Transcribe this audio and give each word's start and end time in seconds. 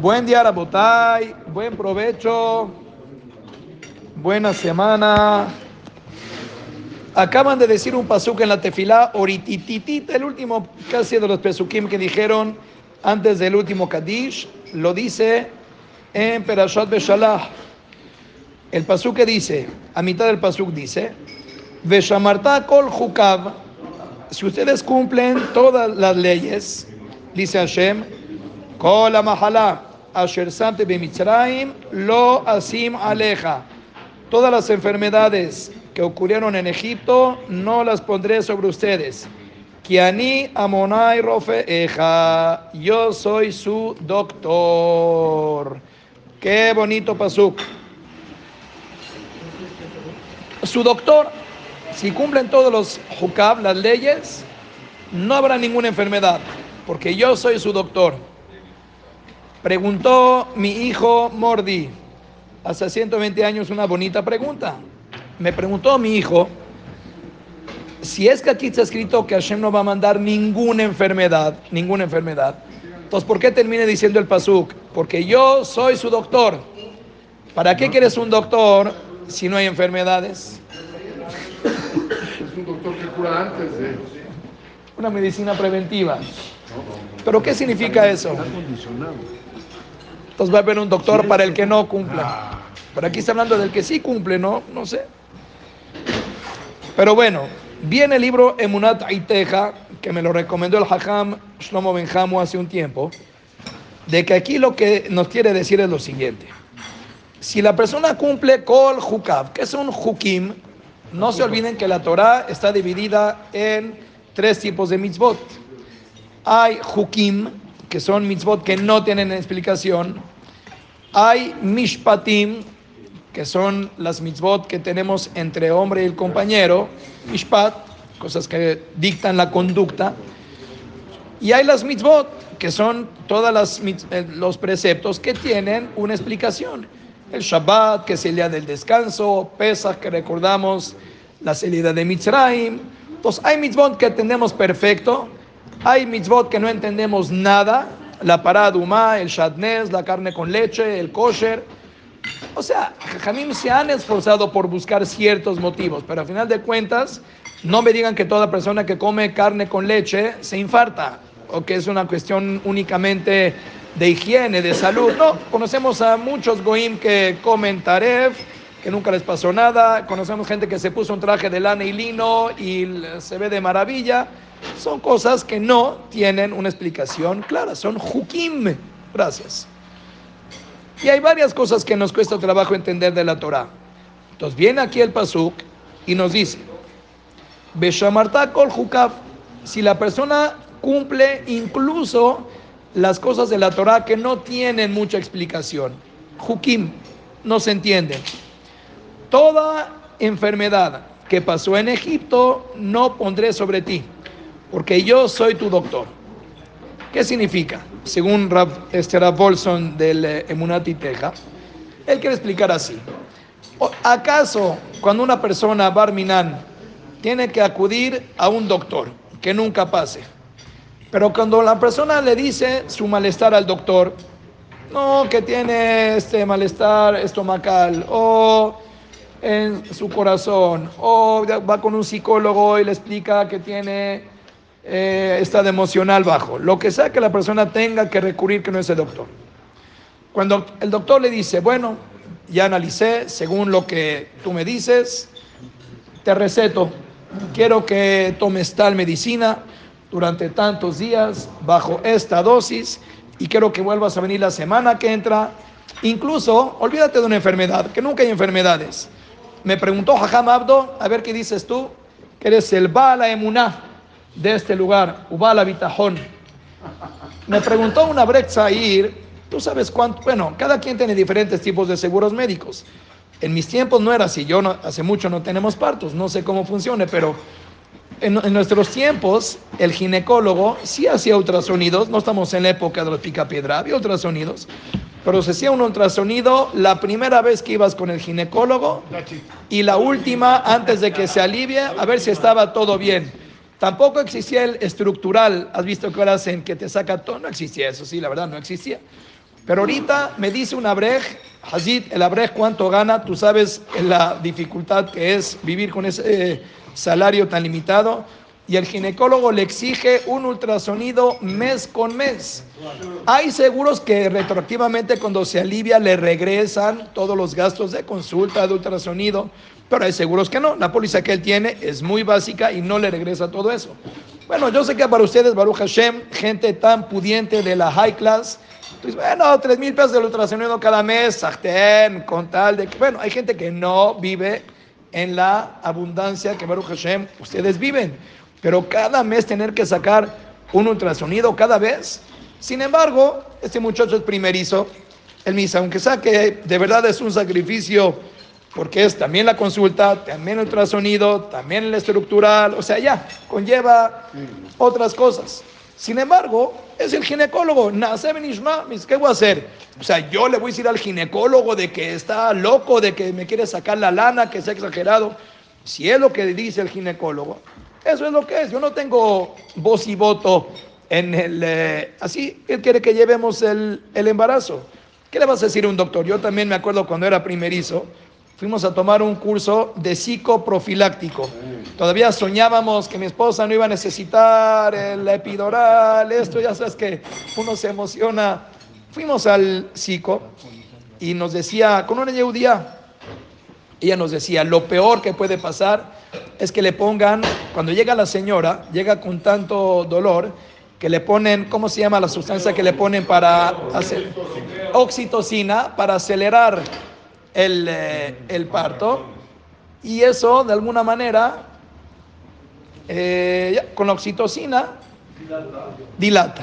Buen 0.00 0.26
día, 0.26 0.42
Rabotay. 0.42 1.34
Buen 1.52 1.76
provecho. 1.76 2.70
Buena 4.16 4.52
semana. 4.52 5.48
Acaban 7.14 7.58
de 7.58 7.66
decir 7.66 7.94
un 7.94 8.06
pasuk 8.06 8.40
en 8.40 8.48
la 8.48 8.60
tefilá, 8.60 9.12
oritititit, 9.14 10.10
el 10.10 10.24
último 10.24 10.66
casi 10.90 11.18
de 11.18 11.28
los 11.28 11.38
pesukim 11.38 11.88
que 11.88 11.96
dijeron 11.96 12.56
antes 13.04 13.38
del 13.38 13.54
último 13.54 13.88
Kadish, 13.88 14.48
lo 14.72 14.92
dice 14.92 15.46
en 16.12 16.42
Perashat 16.42 16.90
Beshalah. 16.90 17.48
El 18.72 18.82
pasuk 18.82 19.16
que 19.16 19.26
dice, 19.26 19.68
a 19.94 20.02
mitad 20.02 20.26
del 20.26 20.40
pasuk 20.40 20.70
dice, 20.70 21.12
Veshamarta 21.84 22.66
kol 22.66 22.88
hukav, 22.88 23.52
si 24.30 24.44
ustedes 24.44 24.82
cumplen 24.82 25.40
todas 25.54 25.94
las 25.96 26.16
leyes, 26.16 26.88
dice 27.34 27.58
Hashem, 27.58 28.04
kol 28.84 29.12
mahala 29.22 29.80
asher 30.14 30.50
samte 30.50 30.84
bemitzraim 30.84 31.72
lo 31.90 32.44
asim 32.46 32.94
aleja. 32.94 33.62
Todas 34.30 34.50
las 34.52 34.68
enfermedades 34.68 35.72
que 35.94 36.02
ocurrieron 36.02 36.54
en 36.54 36.66
Egipto 36.66 37.38
no 37.48 37.82
las 37.82 38.02
pondré 38.02 38.42
sobre 38.42 38.68
ustedes. 38.68 39.26
Kiani 39.84 40.50
amonai 40.54 41.22
rofeeja, 41.22 42.70
yo 42.74 43.10
soy 43.14 43.52
su 43.52 43.96
doctor. 44.00 45.80
Qué 46.38 46.74
bonito 46.74 47.16
pasuk. 47.16 47.60
Su 50.62 50.82
doctor, 50.82 51.30
si 51.94 52.10
cumplen 52.10 52.50
todos 52.50 52.70
los 52.70 53.00
hukab, 53.18 53.62
las 53.62 53.78
leyes, 53.78 54.44
no 55.10 55.36
habrá 55.36 55.56
ninguna 55.56 55.88
enfermedad, 55.88 56.40
porque 56.86 57.16
yo 57.16 57.34
soy 57.34 57.58
su 57.58 57.72
doctor. 57.72 58.33
Preguntó 59.64 60.48
mi 60.56 60.72
hijo 60.72 61.30
Mordi, 61.30 61.88
hace 62.64 62.90
120 62.90 63.46
años, 63.46 63.70
una 63.70 63.86
bonita 63.86 64.22
pregunta. 64.22 64.76
Me 65.38 65.54
preguntó 65.54 65.98
mi 65.98 66.16
hijo, 66.16 66.50
si 68.02 68.28
es 68.28 68.42
que 68.42 68.50
aquí 68.50 68.66
está 68.66 68.82
escrito 68.82 69.26
que 69.26 69.34
Hashem 69.34 69.58
no 69.58 69.72
va 69.72 69.80
a 69.80 69.82
mandar 69.82 70.20
ninguna 70.20 70.82
enfermedad, 70.82 71.56
ninguna 71.70 72.04
enfermedad, 72.04 72.56
entonces 73.04 73.26
¿por 73.26 73.38
qué 73.38 73.50
termine 73.50 73.86
diciendo 73.86 74.18
el 74.18 74.26
pasuk? 74.26 74.74
Porque 74.92 75.24
yo 75.24 75.64
soy 75.64 75.96
su 75.96 76.10
doctor. 76.10 76.60
¿Para 77.54 77.74
qué 77.74 77.88
quieres 77.88 78.18
un 78.18 78.28
doctor 78.28 78.92
si 79.28 79.48
no 79.48 79.56
hay 79.56 79.64
enfermedades? 79.64 80.60
Es 81.64 82.58
un 82.58 82.66
doctor 82.66 82.94
que 82.98 83.06
cura 83.06 83.40
antes 83.40 83.78
de... 83.78 83.96
Una 84.98 85.08
medicina 85.08 85.54
preventiva. 85.54 86.18
¿Pero 87.24 87.42
qué 87.42 87.54
significa 87.54 88.06
eso? 88.06 88.36
Entonces 90.34 90.52
va 90.52 90.58
a 90.58 90.62
haber 90.62 90.80
un 90.80 90.88
doctor 90.88 91.28
para 91.28 91.44
el 91.44 91.54
que 91.54 91.64
no 91.64 91.86
cumpla. 91.88 92.58
Pero 92.92 93.06
aquí 93.06 93.20
está 93.20 93.30
hablando 93.30 93.56
del 93.56 93.70
que 93.70 93.84
sí 93.84 94.00
cumple, 94.00 94.36
¿no? 94.36 94.64
No 94.74 94.84
sé. 94.84 95.06
Pero 96.96 97.14
bueno, 97.14 97.42
viene 97.82 98.16
el 98.16 98.22
libro 98.22 98.56
Emunat 98.58 99.02
Aiteja, 99.02 99.74
que 100.00 100.12
me 100.12 100.22
lo 100.22 100.32
recomendó 100.32 100.76
el 100.78 100.84
Hajam 100.90 101.36
Shlomo 101.60 101.92
Benjamu 101.92 102.40
hace 102.40 102.58
un 102.58 102.66
tiempo, 102.66 103.12
de 104.08 104.24
que 104.24 104.34
aquí 104.34 104.58
lo 104.58 104.74
que 104.74 105.06
nos 105.08 105.28
quiere 105.28 105.52
decir 105.52 105.80
es 105.80 105.88
lo 105.88 106.00
siguiente. 106.00 106.48
Si 107.38 107.62
la 107.62 107.76
persona 107.76 108.16
cumple 108.16 108.64
Kol 108.64 108.98
Hukav, 108.98 109.52
que 109.52 109.62
es 109.62 109.72
un 109.72 109.88
Hukim, 109.88 110.52
no 111.12 111.30
se 111.30 111.44
olviden 111.44 111.76
que 111.76 111.86
la 111.86 112.02
Torah 112.02 112.46
está 112.48 112.72
dividida 112.72 113.46
en 113.52 113.96
tres 114.34 114.58
tipos 114.58 114.88
de 114.88 114.98
mitzvot. 114.98 115.38
Hay 116.44 116.80
Hukim, 116.96 117.50
que 117.94 118.00
son 118.00 118.26
mitzvot 118.26 118.64
que 118.64 118.76
no 118.76 119.04
tienen 119.04 119.30
explicación. 119.30 120.16
Hay 121.12 121.54
Mishpatim, 121.62 122.64
que 123.32 123.44
son 123.44 123.88
las 123.98 124.20
mitzvot 124.20 124.66
que 124.66 124.80
tenemos 124.80 125.30
entre 125.36 125.70
hombre 125.70 126.02
y 126.02 126.06
el 126.06 126.16
compañero. 126.16 126.88
Mishpat, 127.30 127.72
cosas 128.18 128.48
que 128.48 128.82
dictan 128.96 129.36
la 129.36 129.52
conducta. 129.52 130.12
Y 131.40 131.52
hay 131.52 131.62
las 131.62 131.84
mitzvot, 131.84 132.58
que 132.58 132.72
son 132.72 133.08
todos 133.28 133.80
los 134.34 134.58
preceptos 134.58 135.20
que 135.20 135.32
tienen 135.32 135.88
una 135.94 136.14
explicación. 136.14 136.88
El 137.30 137.42
Shabbat, 137.42 138.06
que 138.06 138.14
es 138.14 138.24
el 138.24 138.34
día 138.34 138.48
del 138.48 138.66
descanso, 138.66 139.52
Pesach, 139.56 140.00
que 140.00 140.10
recordamos 140.10 140.96
la 141.42 141.54
salida 141.54 141.92
de 141.92 142.04
Mitzrayim. 142.04 142.80
Entonces, 143.14 143.44
hay 143.44 143.56
mitzvot 143.56 143.98
que 143.98 144.06
entendemos 144.06 144.52
perfecto, 144.52 145.28
hay 145.84 146.06
mitzvot 146.06 146.48
que 146.48 146.58
no 146.58 146.68
entendemos 146.68 147.30
nada, 147.30 147.88
la 148.22 148.42
paraduma, 148.42 149.18
el 149.20 149.28
shadnez, 149.28 149.92
la 149.92 150.04
carne 150.04 150.32
con 150.32 150.50
leche, 150.50 150.98
el 150.98 151.12
kosher. 151.12 151.64
O 152.54 152.62
sea, 152.62 152.94
Jamim 153.20 153.52
se 153.52 153.70
han 153.70 153.90
esforzado 153.90 154.50
por 154.50 154.66
buscar 154.66 155.04
ciertos 155.04 155.60
motivos, 155.60 156.04
pero 156.06 156.22
al 156.22 156.26
final 156.26 156.48
de 156.48 156.60
cuentas, 156.60 157.20
no 157.62 157.82
me 157.82 157.92
digan 157.92 158.14
que 158.14 158.24
toda 158.24 158.50
persona 158.50 158.86
que 158.86 158.98
come 158.98 159.34
carne 159.34 159.68
con 159.68 159.86
leche 159.86 160.34
se 160.40 160.58
infarta 160.58 161.18
o 161.48 161.64
que 161.64 161.74
es 161.74 161.86
una 161.86 162.06
cuestión 162.06 162.60
únicamente 162.64 163.54
de 163.94 164.10
higiene, 164.10 164.62
de 164.62 164.74
salud. 164.74 165.12
No, 165.16 165.38
conocemos 165.50 166.00
a 166.00 166.16
muchos 166.16 166.62
goim 166.62 166.98
que 166.98 167.38
comen 167.42 167.82
taref, 167.82 168.36
que 168.82 168.90
nunca 168.90 169.10
les 169.10 169.22
pasó 169.22 169.52
nada. 169.52 170.06
Conocemos 170.06 170.46
gente 170.46 170.68
que 170.68 170.78
se 170.78 170.90
puso 170.90 171.14
un 171.14 171.20
traje 171.20 171.48
de 171.48 171.60
lana 171.60 171.84
y 171.84 171.92
lino 171.92 172.50
y 172.58 173.02
se 173.18 173.38
ve 173.38 173.48
de 173.48 173.60
maravilla. 173.60 174.28
Son 174.78 175.00
cosas 175.00 175.44
que 175.44 175.60
no 175.60 175.98
tienen 176.10 176.52
una 176.52 176.68
explicación 176.68 177.42
clara, 177.42 177.74
son 177.74 177.96
hukim. 177.96 178.76
Gracias. 179.12 179.66
Y 181.02 181.08
hay 181.08 181.20
varias 181.20 181.52
cosas 181.52 181.84
que 181.84 181.96
nos 181.96 182.12
cuesta 182.12 182.38
trabajo 182.38 182.74
entender 182.74 183.12
de 183.14 183.24
la 183.24 183.38
Torah. 183.38 183.68
Entonces 184.32 184.56
viene 184.58 184.80
aquí 184.80 185.00
el 185.00 185.10
pasuk 185.10 185.54
y 186.06 186.14
nos 186.14 186.32
dice, 186.32 186.58
Beshamarta 187.74 188.52
kol 188.52 188.68
hukav, 188.74 189.12
si 189.64 189.82
la 189.82 189.98
persona 189.98 190.54
cumple 190.80 191.42
incluso 191.46 192.46
las 192.94 193.18
cosas 193.18 193.50
de 193.50 193.58
la 193.58 193.70
Torah 193.70 194.04
que 194.04 194.16
no 194.16 194.38
tienen 194.38 194.92
mucha 194.92 195.18
explicación. 195.18 195.92
Hukim, 196.46 196.90
no 197.42 197.58
se 197.58 197.72
entiende. 197.72 198.18
Toda 199.30 199.90
enfermedad 200.18 201.02
que 201.28 201.40
pasó 201.40 201.76
en 201.76 201.88
Egipto 201.88 202.72
no 202.76 203.16
pondré 203.16 203.52
sobre 203.52 203.82
ti, 203.82 204.02
porque 204.70 205.02
yo 205.02 205.28
soy 205.28 205.54
tu 205.54 205.70
doctor. 205.70 206.06
¿Qué 207.12 207.22
significa? 207.22 207.80
Según 208.02 208.50
Rav, 208.50 208.68
este 208.92 209.18
Bolson 209.18 209.96
del 209.96 210.24
eh, 210.24 210.46
Emunati 210.48 210.94
Teja, 210.94 211.32
él 212.06 212.18
quiere 212.18 212.34
explicar 212.34 212.72
así. 212.72 212.98
¿Acaso 214.02 214.76
cuando 215.00 215.22
una 215.22 215.40
persona, 215.40 215.90
Barminan, 215.90 216.60
tiene 217.20 217.50
que 217.50 217.62
acudir 217.62 218.30
a 218.36 218.48
un 218.48 218.66
doctor 218.68 219.08
que 219.40 219.54
nunca 219.54 219.90
pase? 219.90 220.20
Pero 221.10 221.32
cuando 221.32 221.62
la 221.62 221.78
persona 221.78 222.20
le 222.20 222.34
dice 222.34 222.84
su 222.88 223.06
malestar 223.06 223.54
al 223.54 223.66
doctor, 223.66 224.14
no, 224.92 225.28
que 225.30 225.42
tiene 225.42 226.16
este 226.16 226.44
malestar 226.44 227.16
estomacal 227.16 228.04
o 228.08 228.80
en 229.40 229.84
su 229.94 230.08
corazón, 230.08 230.90
o 230.98 231.44
va 231.68 231.80
con 231.80 231.94
un 231.94 232.02
psicólogo 232.02 232.78
y 232.78 232.84
le 232.84 232.92
explica 232.92 233.48
que 233.48 233.58
tiene 233.58 234.33
eh, 234.86 235.38
estado 235.40 235.70
emocional 235.70 236.24
bajo, 236.24 236.58
lo 236.58 236.78
que 236.78 236.90
sea 236.90 237.10
que 237.10 237.18
la 237.18 237.32
persona 237.32 237.72
tenga 237.72 238.10
que 238.10 238.20
recurrir 238.20 238.62
que 238.62 238.70
no 238.70 238.78
es 238.78 238.90
el 238.90 238.98
doctor. 238.98 239.26
Cuando 240.30 240.66
el 240.80 240.90
doctor 240.90 241.22
le 241.22 241.30
dice, 241.30 241.60
bueno, 241.60 241.96
ya 242.48 242.66
analicé, 242.66 243.30
según 243.30 243.70
lo 243.70 243.86
que 243.86 244.28
tú 244.42 244.52
me 244.52 244.62
dices, 244.62 245.30
te 246.22 246.34
receto, 246.34 246.90
quiero 247.54 247.86
que 247.86 248.36
tomes 248.38 248.74
tal 248.74 248.94
medicina 248.94 249.60
durante 250.10 250.50
tantos 250.50 250.98
días 250.98 251.48
bajo 251.62 252.02
esta 252.04 252.42
dosis 252.42 253.00
y 253.38 253.48
quiero 253.48 253.72
que 253.72 253.80
vuelvas 253.80 254.18
a 254.18 254.20
venir 254.20 254.40
la 254.40 254.50
semana 254.50 254.98
que 254.98 255.10
entra. 255.10 255.52
Incluso, 256.02 256.76
olvídate 256.78 257.20
de 257.20 257.24
una 257.24 257.36
enfermedad, 257.36 257.90
que 257.90 258.02
nunca 258.02 258.22
hay 258.22 258.28
enfermedades. 258.28 259.08
Me 259.62 259.78
preguntó 259.78 260.14
Jajam 260.14 260.50
Abdo, 260.50 260.94
a 261.00 261.08
ver 261.08 261.22
qué 261.22 261.32
dices 261.32 261.66
tú, 261.66 261.88
que 262.38 262.48
eres 262.48 262.70
el 262.74 262.88
Bala 262.88 263.30
Emuná 263.30 263.93
de 264.34 264.54
este 264.54 264.74
lugar, 264.74 265.26
Ubala 265.30 265.64
Bitajón. 265.64 266.16
Me 267.46 267.60
preguntó 267.60 268.06
una 268.06 268.26
ir, 268.70 269.14
tú 269.50 269.60
sabes 269.60 269.90
cuánto, 269.90 270.22
bueno, 270.22 270.54
cada 270.58 270.80
quien 270.80 270.96
tiene 270.96 271.14
diferentes 271.14 271.60
tipos 271.60 271.88
de 271.88 271.96
seguros 271.96 272.32
médicos. 272.32 272.84
En 273.40 273.52
mis 273.52 273.66
tiempos 273.66 274.00
no 274.00 274.12
era 274.12 274.26
así, 274.26 274.44
yo 274.44 274.62
no, 274.62 274.76
hace 274.82 275.02
mucho 275.02 275.28
no 275.28 275.42
tenemos 275.42 275.76
partos, 275.76 276.14
no 276.14 276.28
sé 276.28 276.42
cómo 276.42 276.64
funcione, 276.64 277.06
pero 277.06 277.34
en, 278.20 278.34
nuestros 278.52 278.88
tiempos, 278.88 279.58
el 279.78 279.92
ginecólogo 279.92 280.78
sí 280.82 281.06
hacía 281.06 281.36
ultrasonidos, 281.36 282.08
no 282.08 282.18
estamos 282.18 282.54
en 282.54 282.62
la 282.62 282.70
época 282.70 283.04
de 283.04 283.10
los 283.10 283.20
picapiedra, 283.20 283.80
había 283.80 283.96
ultrasonidos, 283.96 284.68
pero 285.24 285.42
se 285.42 285.50
hacía 285.50 285.70
un 285.70 285.80
ultrasonido 285.80 286.70
la 286.74 287.00
primera 287.00 287.42
vez 287.42 287.62
que 287.62 287.72
ibas 287.72 287.94
con 287.94 288.10
el 288.10 288.20
ginecólogo 288.20 289.02
y 289.68 289.82
la 289.82 289.96
última 289.96 290.58
antes 290.58 291.00
de 291.00 291.12
que 291.12 291.26
se 291.26 291.40
alivie, 291.40 291.80
a 291.80 292.04
ver 292.06 292.20
si 292.20 292.30
estaba 292.30 292.72
todo 292.72 292.96
bien. 292.98 293.43
Tampoco 293.78 294.20
existía 294.20 294.64
el 294.64 294.78
estructural, 294.80 295.70
has 295.72 295.84
visto 295.84 296.12
que 296.12 296.18
ahora 296.20 296.34
hacen 296.34 296.62
que 296.62 296.76
te 296.76 296.88
saca 296.88 297.18
todo, 297.18 297.38
no 297.38 297.48
existía 297.48 297.88
eso, 297.88 298.06
sí, 298.06 298.20
la 298.20 298.28
verdad 298.28 298.48
no 298.48 298.56
existía. 298.56 299.00
Pero 299.66 299.82
ahorita 299.82 300.34
me 300.36 300.50
dice 300.50 300.76
un 300.76 300.86
abrej, 300.86 301.22
Hazid, 301.72 302.04
el 302.10 302.22
abrej 302.22 302.52
cuánto 302.52 302.90
gana, 302.90 303.24
tú 303.24 303.34
sabes 303.34 303.80
la 304.02 304.38
dificultad 304.42 305.10
que 305.10 305.34
es 305.34 305.58
vivir 305.62 305.90
con 305.90 306.04
ese 306.04 306.52
eh, 306.52 306.62
salario 306.94 307.48
tan 307.48 307.62
limitado. 307.62 308.24
Y 308.66 308.76
el 308.76 308.86
ginecólogo 308.86 309.52
le 309.52 309.60
exige 309.60 310.22
un 310.26 310.46
ultrasonido 310.46 311.36
mes 311.42 311.86
con 311.86 312.16
mes. 312.16 312.64
Hay 313.26 313.50
seguros 313.50 314.00
que 314.00 314.30
retroactivamente 314.30 315.18
cuando 315.18 315.44
se 315.44 315.60
alivia 315.60 315.98
le 315.98 316.16
regresan 316.16 317.10
todos 317.12 317.36
los 317.36 317.54
gastos 317.54 317.92
de 317.92 318.04
consulta, 318.04 318.66
de 318.66 318.72
ultrasonido, 318.72 319.50
pero 319.88 320.04
hay 320.04 320.12
seguros 320.12 320.50
que 320.50 320.60
no. 320.60 320.76
La 320.76 320.92
póliza 320.92 321.22
que 321.22 321.32
él 321.32 321.42
tiene 321.42 321.76
es 321.80 322.02
muy 322.02 322.22
básica 322.22 322.72
y 322.72 322.80
no 322.80 322.98
le 322.98 323.10
regresa 323.10 323.50
todo 323.50 323.70
eso. 323.70 323.94
Bueno, 324.46 324.68
yo 324.68 324.84
sé 324.84 324.94
que 324.94 325.08
para 325.08 325.24
ustedes, 325.24 325.54
Baruch 325.54 325.76
Hashem, 325.76 326.22
gente 326.32 326.72
tan 326.74 327.08
pudiente 327.08 327.62
de 327.62 327.76
la 327.76 327.90
high 327.90 328.14
class, 328.16 328.58
pues 329.00 329.14
bueno, 329.14 329.58
tres 329.60 329.78
mil 329.78 329.94
pesos 329.94 330.12
de 330.12 330.18
ultrasonido 330.18 330.78
cada 330.78 331.02
mes, 331.02 331.36
sartén, 331.36 332.20
con 332.22 332.50
tal 332.50 332.76
de 332.76 332.86
que, 332.86 332.98
bueno, 332.98 333.18
hay 333.20 333.30
gente 333.30 333.56
que 333.56 333.70
no 333.70 334.14
vive 334.16 334.62
en 335.12 335.36
la 335.36 335.78
abundancia 335.82 336.56
que 336.56 336.66
Baruch 336.66 336.86
Hashem 336.86 337.26
ustedes 337.40 337.78
viven 337.78 338.16
pero 338.64 338.88
cada 338.88 339.22
mes 339.22 339.44
tener 339.44 339.74
que 339.74 339.84
sacar 339.84 340.26
un 340.72 340.88
ultrasonido 340.88 341.54
cada 341.54 341.76
vez. 341.76 342.22
Sin 342.60 342.80
embargo, 342.80 343.44
este 343.60 343.78
muchacho 343.78 344.16
es 344.16 344.22
primerizo. 344.22 344.86
Me 345.44 345.52
dice, 345.52 345.76
aunque 345.76 346.00
saque, 346.00 346.62
de 346.64 346.78
verdad 346.78 347.04
es 347.04 347.20
un 347.20 347.30
sacrificio, 347.30 348.18
porque 348.74 349.04
es 349.04 349.16
también 349.16 349.46
la 349.46 349.56
consulta, 349.56 350.24
también 350.24 350.58
el 350.58 350.64
ultrasonido, 350.64 351.42
también 351.42 351.84
el 351.84 351.94
estructural, 351.94 352.74
o 352.74 352.82
sea, 352.82 352.98
ya, 352.98 353.26
conlleva 353.48 354.28
otras 354.78 355.14
cosas. 355.14 355.62
Sin 355.96 356.18
embargo, 356.18 356.74
es 356.98 357.12
el 357.12 357.24
ginecólogo, 357.24 357.92
¿qué 359.06 359.16
voy 359.16 359.28
a 359.28 359.32
hacer? 359.32 359.68
O 360.00 360.02
sea, 360.02 360.28
yo 360.28 360.48
le 360.48 360.58
voy 360.58 360.70
a 360.70 360.72
decir 360.72 360.88
al 360.88 360.98
ginecólogo 360.98 361.76
de 361.76 361.92
que 361.92 362.14
está 362.14 362.52
loco, 362.52 363.00
de 363.00 363.14
que 363.14 363.32
me 363.32 363.46
quiere 363.46 363.66
sacar 363.66 363.98
la 363.98 364.10
lana, 364.10 364.50
que 364.50 364.60
sea 364.60 364.72
exagerado. 364.72 365.36
Si 365.84 366.10
es 366.10 366.18
lo 366.18 366.32
que 366.32 366.46
dice 366.46 366.80
el 366.80 366.88
ginecólogo, 366.88 367.58
eso 368.04 368.26
es 368.26 368.32
lo 368.32 368.46
que 368.46 368.62
es. 368.62 368.70
Yo 368.70 368.80
no 368.80 368.92
tengo 368.92 369.54
voz 369.76 370.06
y 370.08 370.16
voto 370.16 370.68
en 371.08 371.34
el... 371.34 371.62
Eh, 371.64 372.14
así, 372.20 372.64
él 372.66 372.82
quiere 372.82 373.00
que 373.00 373.14
llevemos 373.14 373.62
el, 373.62 374.02
el, 374.14 374.28
embarazo. 374.28 374.84
¿Qué 375.30 375.38
le 375.38 375.46
vas 375.46 375.62
a 375.62 375.66
decir 375.66 375.84
a 375.84 375.88
un 375.88 375.96
doctor? 375.96 376.24
Yo 376.26 376.40
también 376.40 376.68
me 376.68 376.74
acuerdo 376.74 377.06
cuando 377.06 377.26
era 377.26 377.44
primerizo, 377.44 378.06
fuimos 378.56 378.84
a 378.84 378.94
tomar 378.94 379.22
un 379.22 379.34
curso 379.34 379.92
de 379.96 380.14
psicoprofiláctico. 380.14 381.48
Todavía 381.98 382.32
soñábamos 382.32 383.08
que 383.08 383.18
mi 383.18 383.26
esposa 383.26 383.66
no 383.66 383.74
iba 383.74 383.84
a 383.84 383.88
necesitar 383.88 384.94
el 384.94 385.26
epidural, 385.28 386.30
esto, 386.32 386.60
ya 386.60 386.74
sabes 386.74 386.96
que 386.96 387.22
uno 387.56 387.76
se 387.76 387.88
emociona. 387.88 388.68
Fuimos 389.10 389.46
al 389.46 389.90
psico 389.94 390.42
y 391.20 391.34
nos 391.34 391.52
decía, 391.52 392.04
con 392.06 392.18
una 392.18 392.32
judía, 392.32 392.98
ella 394.00 394.16
nos 394.16 394.30
decía, 394.32 394.64
lo 394.64 394.84
peor 394.84 395.22
que 395.22 395.32
puede 395.32 395.56
pasar 395.56 396.12
es 396.58 396.72
que 396.72 396.82
le 396.82 396.92
pongan, 396.92 397.42
cuando 397.72 397.92
llega 397.92 398.14
la 398.14 398.26
señora, 398.26 398.86
llega 398.92 399.20
con 399.20 399.40
tanto 399.40 400.04
dolor, 400.04 400.52
que 400.98 401.08
le 401.08 401.20
ponen, 401.20 401.66
¿cómo 401.66 401.88
se 401.88 402.00
llama 402.00 402.18
la 402.18 402.28
sustancia 402.28 402.72
que 402.72 402.82
le 402.82 402.92
ponen 402.92 403.24
para 403.24 403.68
hacer? 403.92 404.32
Oxitocina, 404.94 405.94
para 405.96 406.14
acelerar 406.14 406.82
el, 407.54 407.86
eh, 407.88 408.36
el 408.48 408.66
parto. 408.66 409.26
Y 410.02 410.20
eso, 410.20 410.64
de 410.64 410.72
alguna 410.74 411.02
manera, 411.02 411.62
eh, 413.08 413.90
con 413.94 414.06
la 414.06 414.12
oxitocina, 414.12 414.92
dilata. 416.18 416.62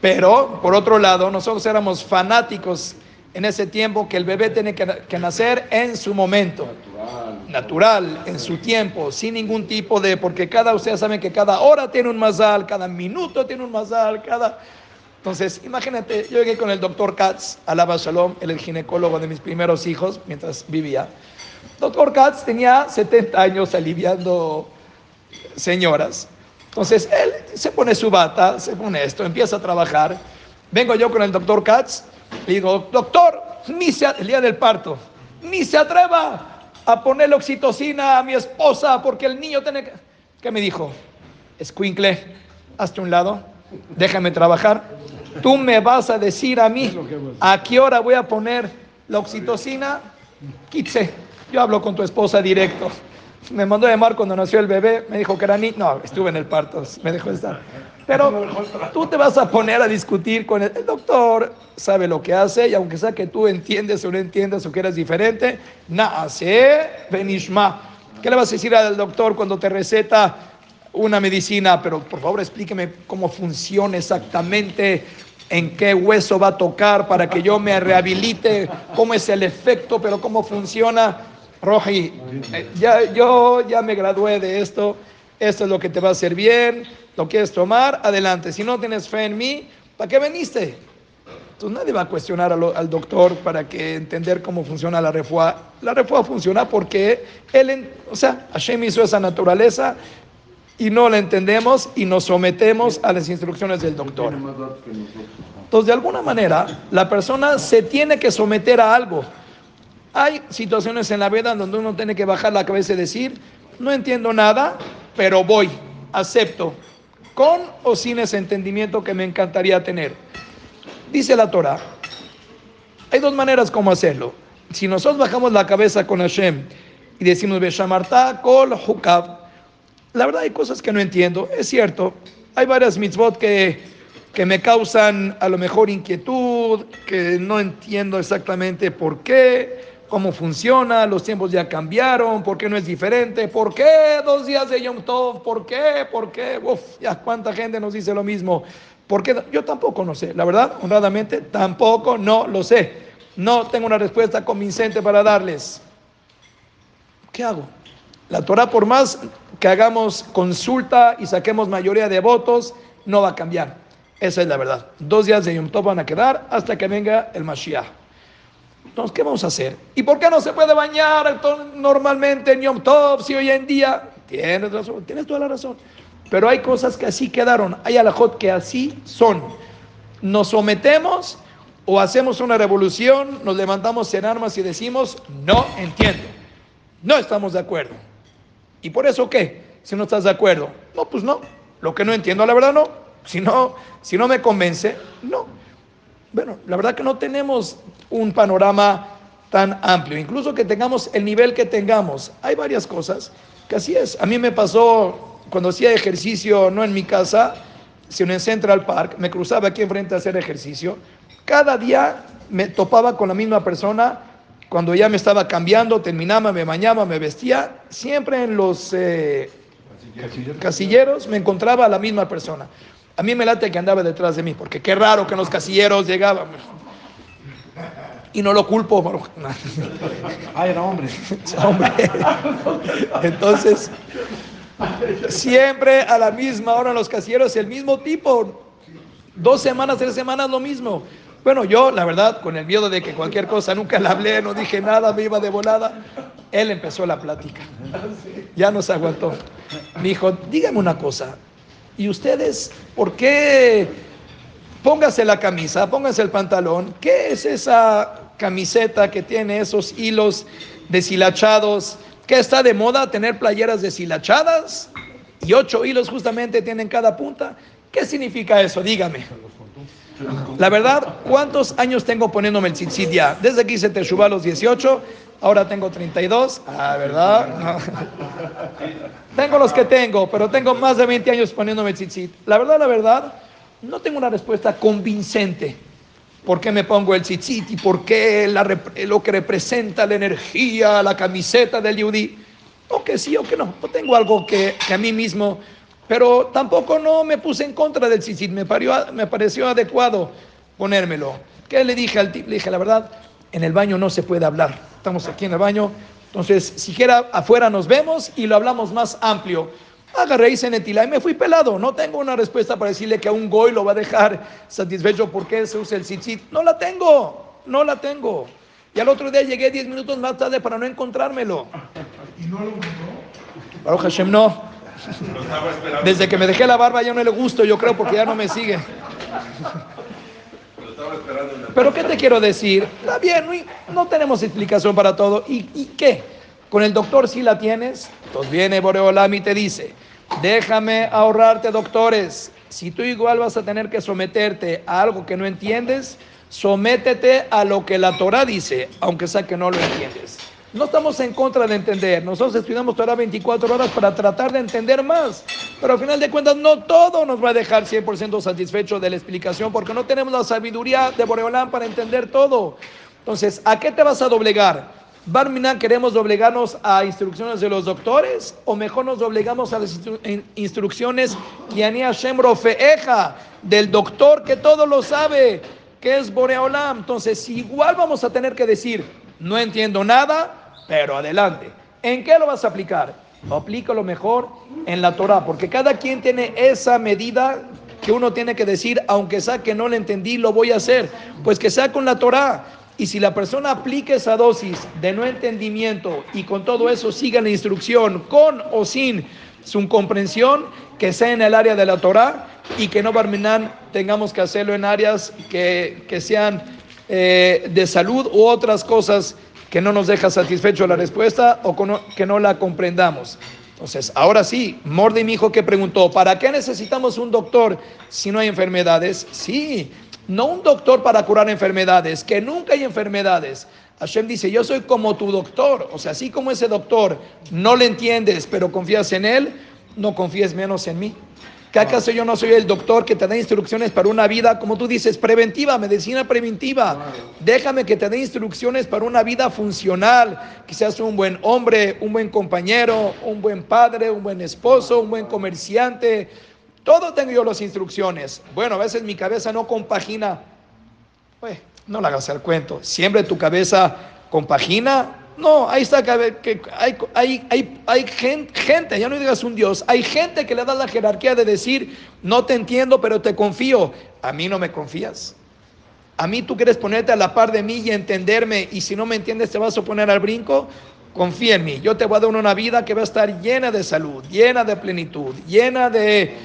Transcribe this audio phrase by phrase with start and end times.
[0.00, 2.96] Pero, por otro lado, nosotros éramos fanáticos
[3.32, 6.66] en ese tiempo que el bebé tiene que, nacer en su momento,
[7.48, 8.22] natural.
[8.26, 12.08] en su tiempo, sin ningún tipo de, porque cada, ustedes saben que cada hora tiene
[12.08, 14.58] un mazal, cada minuto tiene un mazal, cada...
[15.20, 19.86] Entonces, imagínate, yo llegué con el doctor Katz, alaba Shalom, el ginecólogo de mis primeros
[19.86, 21.08] hijos, mientras vivía.
[21.78, 24.66] Doctor Katz tenía 70 años aliviando
[25.56, 26.26] señoras.
[26.70, 30.18] Entonces, él se pone su bata, se pone esto, empieza a trabajar.
[30.70, 32.04] Vengo yo con el doctor Katz,
[32.46, 34.96] le digo, doctor, ni se, el día del parto,
[35.42, 39.92] ni se atreva a ponerle oxitocina a mi esposa porque el niño tiene que...
[40.40, 40.90] ¿Qué me dijo?
[41.58, 42.36] Escuincle,
[42.78, 43.42] hazte un lado,
[43.96, 44.82] déjame trabajar.
[45.42, 46.92] Tú me vas a decir a mí
[47.40, 48.70] a qué hora voy a poner
[49.08, 50.00] la oxitocina.
[50.68, 51.10] Quitse,
[51.52, 52.90] yo hablo con tu esposa directo.
[53.50, 55.70] Me mandó a llamar cuando nació el bebé, me dijo que era ni...
[55.72, 57.60] No, estuve en el parto, me dejó estar.
[58.06, 58.46] Pero
[58.92, 62.74] tú te vas a poner a discutir con el, doctor, sabe lo que hace, y
[62.74, 65.58] aunque sea que tú entiendes o no entiendas o que eres diferente,
[65.88, 67.80] nace benishma.
[68.20, 70.49] ¿Qué le vas a decir al doctor cuando te receta
[70.92, 71.82] una medicina?
[71.82, 75.04] Pero por favor explíqueme cómo funciona exactamente,
[75.48, 80.00] en qué hueso va a tocar para que yo me rehabilite, cómo es el efecto,
[80.00, 81.18] pero cómo funciona.
[81.60, 82.12] Roji,
[82.52, 84.96] eh, ya, yo ya me gradué de esto,
[85.38, 86.84] esto es lo que te va a hacer bien,
[87.16, 88.52] lo quieres tomar, adelante.
[88.52, 90.78] Si no tienes fe en mí, ¿para qué veniste?
[91.60, 95.72] Entonces nadie va a cuestionar al, doctor para que entender cómo funciona la refuá.
[95.82, 99.94] La refuá funciona porque él, o sea, Hashem hizo esa naturaleza
[100.80, 104.32] y no la entendemos y nos sometemos a las instrucciones del doctor.
[105.64, 109.22] Entonces, de alguna manera, la persona se tiene que someter a algo.
[110.14, 113.38] Hay situaciones en la vida donde uno tiene que bajar la cabeza y decir,
[113.78, 114.78] no entiendo nada,
[115.14, 115.68] pero voy,
[116.12, 116.72] acepto
[117.34, 120.14] con o sin ese entendimiento que me encantaría tener.
[121.12, 121.78] Dice la Torah,
[123.12, 124.32] hay dos maneras como hacerlo.
[124.72, 126.64] Si nosotros bajamos la cabeza con Hashem
[127.18, 129.39] y decimos, Beshamarta kol hukab,
[130.12, 132.14] la verdad hay cosas que no entiendo, es cierto,
[132.54, 133.80] hay varias mitzvot que,
[134.32, 141.06] que me causan a lo mejor inquietud, que no entiendo exactamente por qué, cómo funciona,
[141.06, 145.02] los tiempos ya cambiaron, por qué no es diferente, por qué dos días de Yom
[145.02, 148.64] Tov, por qué, por qué, Uf, ya cuánta gente nos dice lo mismo,
[149.06, 152.92] por qué, yo tampoco no sé, la verdad, honradamente, tampoco no lo sé,
[153.36, 155.80] no tengo una respuesta convincente para darles.
[157.32, 157.68] ¿Qué hago?
[158.30, 159.18] La Torah, por más
[159.58, 163.76] que hagamos consulta y saquemos mayoría de votos, no va a cambiar.
[164.20, 164.86] Esa es la verdad.
[165.00, 167.86] Dos días de Yom Tov van a quedar hasta que venga el Mashiach.
[168.84, 169.76] Entonces, ¿qué vamos a hacer?
[169.96, 171.40] ¿Y por qué no se puede bañar
[171.74, 174.10] normalmente en Yom Tov si hoy en día?
[174.28, 175.76] Tienes razón, tienes toda la razón.
[176.30, 179.42] Pero hay cosas que así quedaron, hay alajot que así son.
[180.22, 181.38] nos sometemos
[181.84, 186.22] o hacemos una revolución, nos levantamos en armas y decimos, no entiendo,
[187.02, 188.09] no estamos de acuerdo.
[188.82, 189.62] ¿Y por eso qué?
[189.82, 190.70] Si no estás de acuerdo.
[190.94, 191.40] No, pues no.
[191.80, 192.88] Lo que no entiendo, la verdad no.
[193.24, 195.46] Si no, si no me convence, no.
[196.32, 197.76] Bueno, la verdad que no tenemos
[198.08, 199.08] un panorama
[199.50, 200.18] tan amplio.
[200.18, 202.32] Incluso que tengamos el nivel que tengamos.
[202.42, 203.32] Hay varias cosas
[203.68, 204.16] que así es.
[204.20, 207.54] A mí me pasó cuando hacía ejercicio, no en mi casa,
[208.08, 210.98] sino en Central Park, me cruzaba aquí enfrente a hacer ejercicio.
[211.44, 214.20] Cada día me topaba con la misma persona.
[214.70, 217.80] Cuando ya me estaba cambiando, terminaba, me bañaba, me vestía.
[217.88, 219.50] Siempre en los eh,
[220.60, 222.68] casilleros me encontraba a la misma persona.
[223.16, 225.50] A mí me late que andaba detrás de mí, porque qué raro que en los
[225.50, 226.46] casilleros llegaba.
[228.32, 229.28] Y no lo culpo.
[230.54, 231.08] Ah, era hombre.
[231.64, 231.90] hombre.
[233.24, 233.90] Entonces,
[235.28, 238.62] siempre a la misma hora en los casilleros, el mismo tipo.
[239.34, 241.02] Dos semanas, tres semanas, lo mismo.
[241.42, 244.52] Bueno, yo, la verdad, con el miedo de que cualquier cosa nunca le hablé, no
[244.52, 246.02] dije nada, me iba de volada.
[246.52, 247.62] Él empezó la plática.
[248.56, 249.32] Ya nos aguantó.
[249.96, 251.36] Me dijo, dígame una cosa.
[251.96, 253.88] ¿Y ustedes por qué?
[254.82, 256.94] Póngase la camisa, póngase el pantalón.
[257.00, 260.46] ¿Qué es esa camiseta que tiene esos hilos
[260.88, 261.98] deshilachados?
[262.26, 264.90] ¿Qué está de moda tener playeras deshilachadas?
[265.40, 267.56] Y ocho hilos justamente tienen cada punta.
[267.92, 268.82] ¿Qué significa eso?
[268.82, 269.26] Dígame.
[270.58, 273.36] La verdad, ¿cuántos años tengo poniéndome el tzitzit ya?
[273.40, 275.00] Desde que hice Teshuvah a los 18,
[275.40, 276.62] ahora tengo 32.
[276.66, 277.78] Ah, ¿verdad?
[279.36, 282.32] tengo los que tengo, pero tengo más de 20 años poniéndome el tzitzit.
[282.46, 283.34] La verdad, la verdad,
[283.82, 285.76] no tengo una respuesta convincente.
[286.44, 288.48] ¿Por qué me pongo el tzitzit y por qué
[289.06, 292.38] lo que representa la energía, la camiseta del yudí?
[292.88, 293.74] O que sí o que no.
[293.80, 295.60] No tengo algo que, a mí mismo,
[296.10, 298.50] pero tampoco no me puse en contra del tzitzit.
[298.50, 298.64] Me,
[299.12, 300.32] me pareció adecuado
[300.76, 301.34] ponérmelo.
[301.68, 302.48] ¿Qué le dije al tipo?
[302.48, 303.12] Le dije, la verdad,
[303.52, 304.76] en el baño no se puede hablar.
[304.96, 305.92] Estamos aquí en el baño.
[306.26, 309.70] Entonces, siquiera afuera nos vemos y lo hablamos más amplio
[310.18, 311.78] agarré y se y me fui pelado.
[311.78, 315.30] No tengo una respuesta para decirle que a un goy lo va a dejar satisfecho
[315.30, 316.50] porque se usa el tzitzit.
[316.50, 318.48] No la tengo, no la tengo.
[318.92, 321.68] Y al otro día llegué 10 minutos más tarde para no encontrármelo.
[322.36, 322.72] ¿Y no lo
[323.84, 324.69] Baruch Hashem no.
[326.04, 328.34] Desde que me dejé la barba ya no le gusto, yo creo, porque ya no
[328.34, 328.78] me sigue.
[331.74, 332.86] Pero ¿qué te quiero decir?
[333.00, 335.44] Está bien, no, tenemos explicación para todo.
[335.48, 336.22] ¿Y, ¿Y qué?
[336.68, 338.10] Con el doctor sí la tienes.
[338.26, 339.94] Entonces viene Boreolam y te dice,
[340.42, 342.52] déjame ahorrarte doctores.
[342.68, 347.64] Si tú igual vas a tener que someterte a algo que no entiendes, sométete a
[347.64, 350.38] lo que la Torah dice, aunque sea que no lo entiendes.
[350.72, 352.24] No estamos en contra de entender.
[352.24, 355.44] Nosotros estudiamos Torah 24 horas para tratar de entender más.
[355.80, 359.16] Pero al final de cuentas no todo nos va a dejar 100% satisfecho de la
[359.16, 362.76] explicación porque no tenemos la sabiduría de Boreolán para entender todo.
[363.18, 364.92] Entonces, ¿a qué te vas a doblegar?
[365.26, 369.98] Barminan, ¿queremos doblegarnos a instrucciones de los doctores o mejor nos doblegamos a las
[370.54, 371.36] instrucciones
[373.62, 375.62] del doctor que todo lo sabe,
[376.00, 376.98] que es Boreolam?
[376.98, 379.04] Entonces, igual vamos a tener que decir,
[379.38, 381.70] no entiendo nada, pero adelante.
[382.02, 383.14] ¿En qué lo vas a aplicar?
[383.50, 384.48] Aplícalo mejor
[384.86, 387.62] en la Torah, porque cada quien tiene esa medida
[388.02, 391.08] que uno tiene que decir, aunque sea que no le entendí, lo voy a hacer.
[391.44, 392.64] Pues que sea con la Torah.
[392.98, 397.40] Y si la persona aplica esa dosis de no entendimiento y con todo eso siga
[397.40, 399.26] la instrucción, con o sin
[399.64, 400.66] su comprensión,
[400.98, 402.46] que sea en el área de la Torah
[402.76, 406.62] y que no, Barminan, tengamos que hacerlo en áreas que, sean
[407.08, 409.34] eh, de salud u otras cosas
[409.70, 411.76] que no nos deja satisfecho la respuesta o
[412.16, 413.38] que no la comprendamos.
[413.74, 417.78] Entonces, ahora sí, Mordi, mi hijo que preguntó, ¿para qué necesitamos un doctor
[418.10, 419.26] si no hay enfermedades?
[419.30, 419.90] Sí,
[420.28, 423.66] no un doctor para curar enfermedades, que nunca hay enfermedades.
[423.98, 427.18] Hashem dice, yo soy como tu doctor, o sea, así como ese doctor
[427.50, 429.52] no le entiendes, pero confías en él,
[429.96, 431.14] no confíes menos en mí.
[431.72, 434.76] ¿Qué acaso yo no soy el doctor que te da instrucciones para una vida, como
[434.76, 437.12] tú dices, preventiva, medicina preventiva?
[437.38, 442.12] Déjame que te dé instrucciones para una vida funcional, que seas un buen hombre, un
[442.12, 446.28] buen compañero, un buen padre, un buen esposo, un buen comerciante,
[446.82, 448.42] todo tengo yo las instrucciones.
[448.54, 450.40] Bueno, a veces mi cabeza no compagina.
[451.38, 452.80] Pues, no le hagas el cuento.
[452.82, 453.96] Siempre tu cabeza
[454.30, 455.19] compagina.
[455.36, 460.02] No, ahí está que hay, hay, hay, hay gente, ya no digas un Dios, hay
[460.02, 463.92] gente que le da la jerarquía de decir, no te entiendo, pero te confío.
[464.22, 465.34] A mí no me confías.
[466.18, 469.06] A mí tú quieres ponerte a la par de mí y entenderme, y si no
[469.06, 470.68] me entiendes te vas a poner al brinco.
[471.14, 473.72] Confía en mí, yo te voy a dar una vida que va a estar llena
[473.72, 476.36] de salud, llena de plenitud, llena de,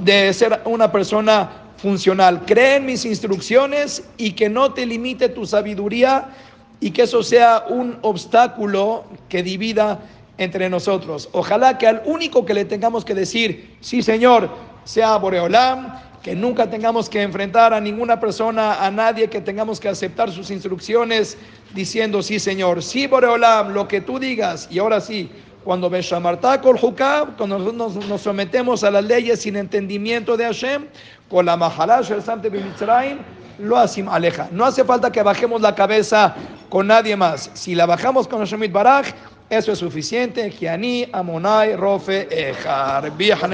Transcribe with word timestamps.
de 0.00 0.34
ser 0.34 0.60
una 0.66 0.92
persona 0.92 1.48
funcional. 1.78 2.44
Cree 2.44 2.76
en 2.76 2.86
mis 2.86 3.04
instrucciones 3.06 4.02
y 4.18 4.32
que 4.32 4.50
no 4.50 4.74
te 4.74 4.84
limite 4.84 5.30
tu 5.30 5.46
sabiduría 5.46 6.28
y 6.80 6.90
que 6.90 7.02
eso 7.02 7.22
sea 7.22 7.64
un 7.68 7.98
obstáculo 8.02 9.04
que 9.28 9.42
divida 9.42 10.00
entre 10.38 10.70
nosotros. 10.70 11.28
Ojalá 11.32 11.76
que 11.76 11.86
al 11.86 12.02
único 12.06 12.46
que 12.46 12.54
le 12.54 12.64
tengamos 12.64 13.04
que 13.04 13.14
decir, 13.14 13.76
sí 13.80 14.02
Señor, 14.02 14.48
sea 14.84 15.16
Boreolam, 15.18 16.00
que 16.22 16.34
nunca 16.34 16.68
tengamos 16.68 17.08
que 17.08 17.22
enfrentar 17.22 17.72
a 17.72 17.80
ninguna 17.80 18.18
persona, 18.18 18.84
a 18.84 18.90
nadie, 18.90 19.28
que 19.28 19.40
tengamos 19.40 19.80
que 19.80 19.88
aceptar 19.88 20.30
sus 20.30 20.50
instrucciones 20.50 21.36
diciendo, 21.74 22.22
sí 22.22 22.38
Señor, 22.38 22.82
sí 22.82 23.06
Boreolam, 23.06 23.72
lo 23.72 23.86
que 23.86 24.00
tú 24.00 24.18
digas, 24.18 24.66
y 24.70 24.78
ahora 24.78 25.00
sí, 25.00 25.30
cuando 25.64 25.90
Beshamartakol 25.90 26.78
Hukab, 26.80 27.36
cuando 27.36 27.58
nos, 27.58 27.96
nos 28.06 28.20
sometemos 28.22 28.82
a 28.82 28.90
las 28.90 29.04
leyes 29.04 29.42
sin 29.42 29.56
entendimiento 29.56 30.36
de 30.36 30.44
Hashem, 30.44 30.86
con 31.28 31.46
la 31.46 31.56
Mahalash 31.56 32.10
el 32.12 32.22
Sante 32.22 32.48
Bimitzraim, 32.48 33.18
lo 33.60 33.76
hacen 33.76 34.08
aleja. 34.08 34.48
No 34.50 34.64
hace 34.64 34.84
falta 34.84 35.10
que 35.12 35.22
bajemos 35.22 35.60
la 35.60 35.74
cabeza 35.74 36.34
con 36.68 36.86
nadie 36.86 37.16
más. 37.16 37.50
Si 37.54 37.74
la 37.74 37.86
bajamos 37.86 38.26
con 38.26 38.40
Hashem 38.40 38.72
Baraj, 38.72 39.06
eso 39.48 39.72
es 39.72 39.78
suficiente. 39.78 40.52
Amonai, 41.12 41.76
Rofe, 41.76 42.28
Ejar. 42.30 43.12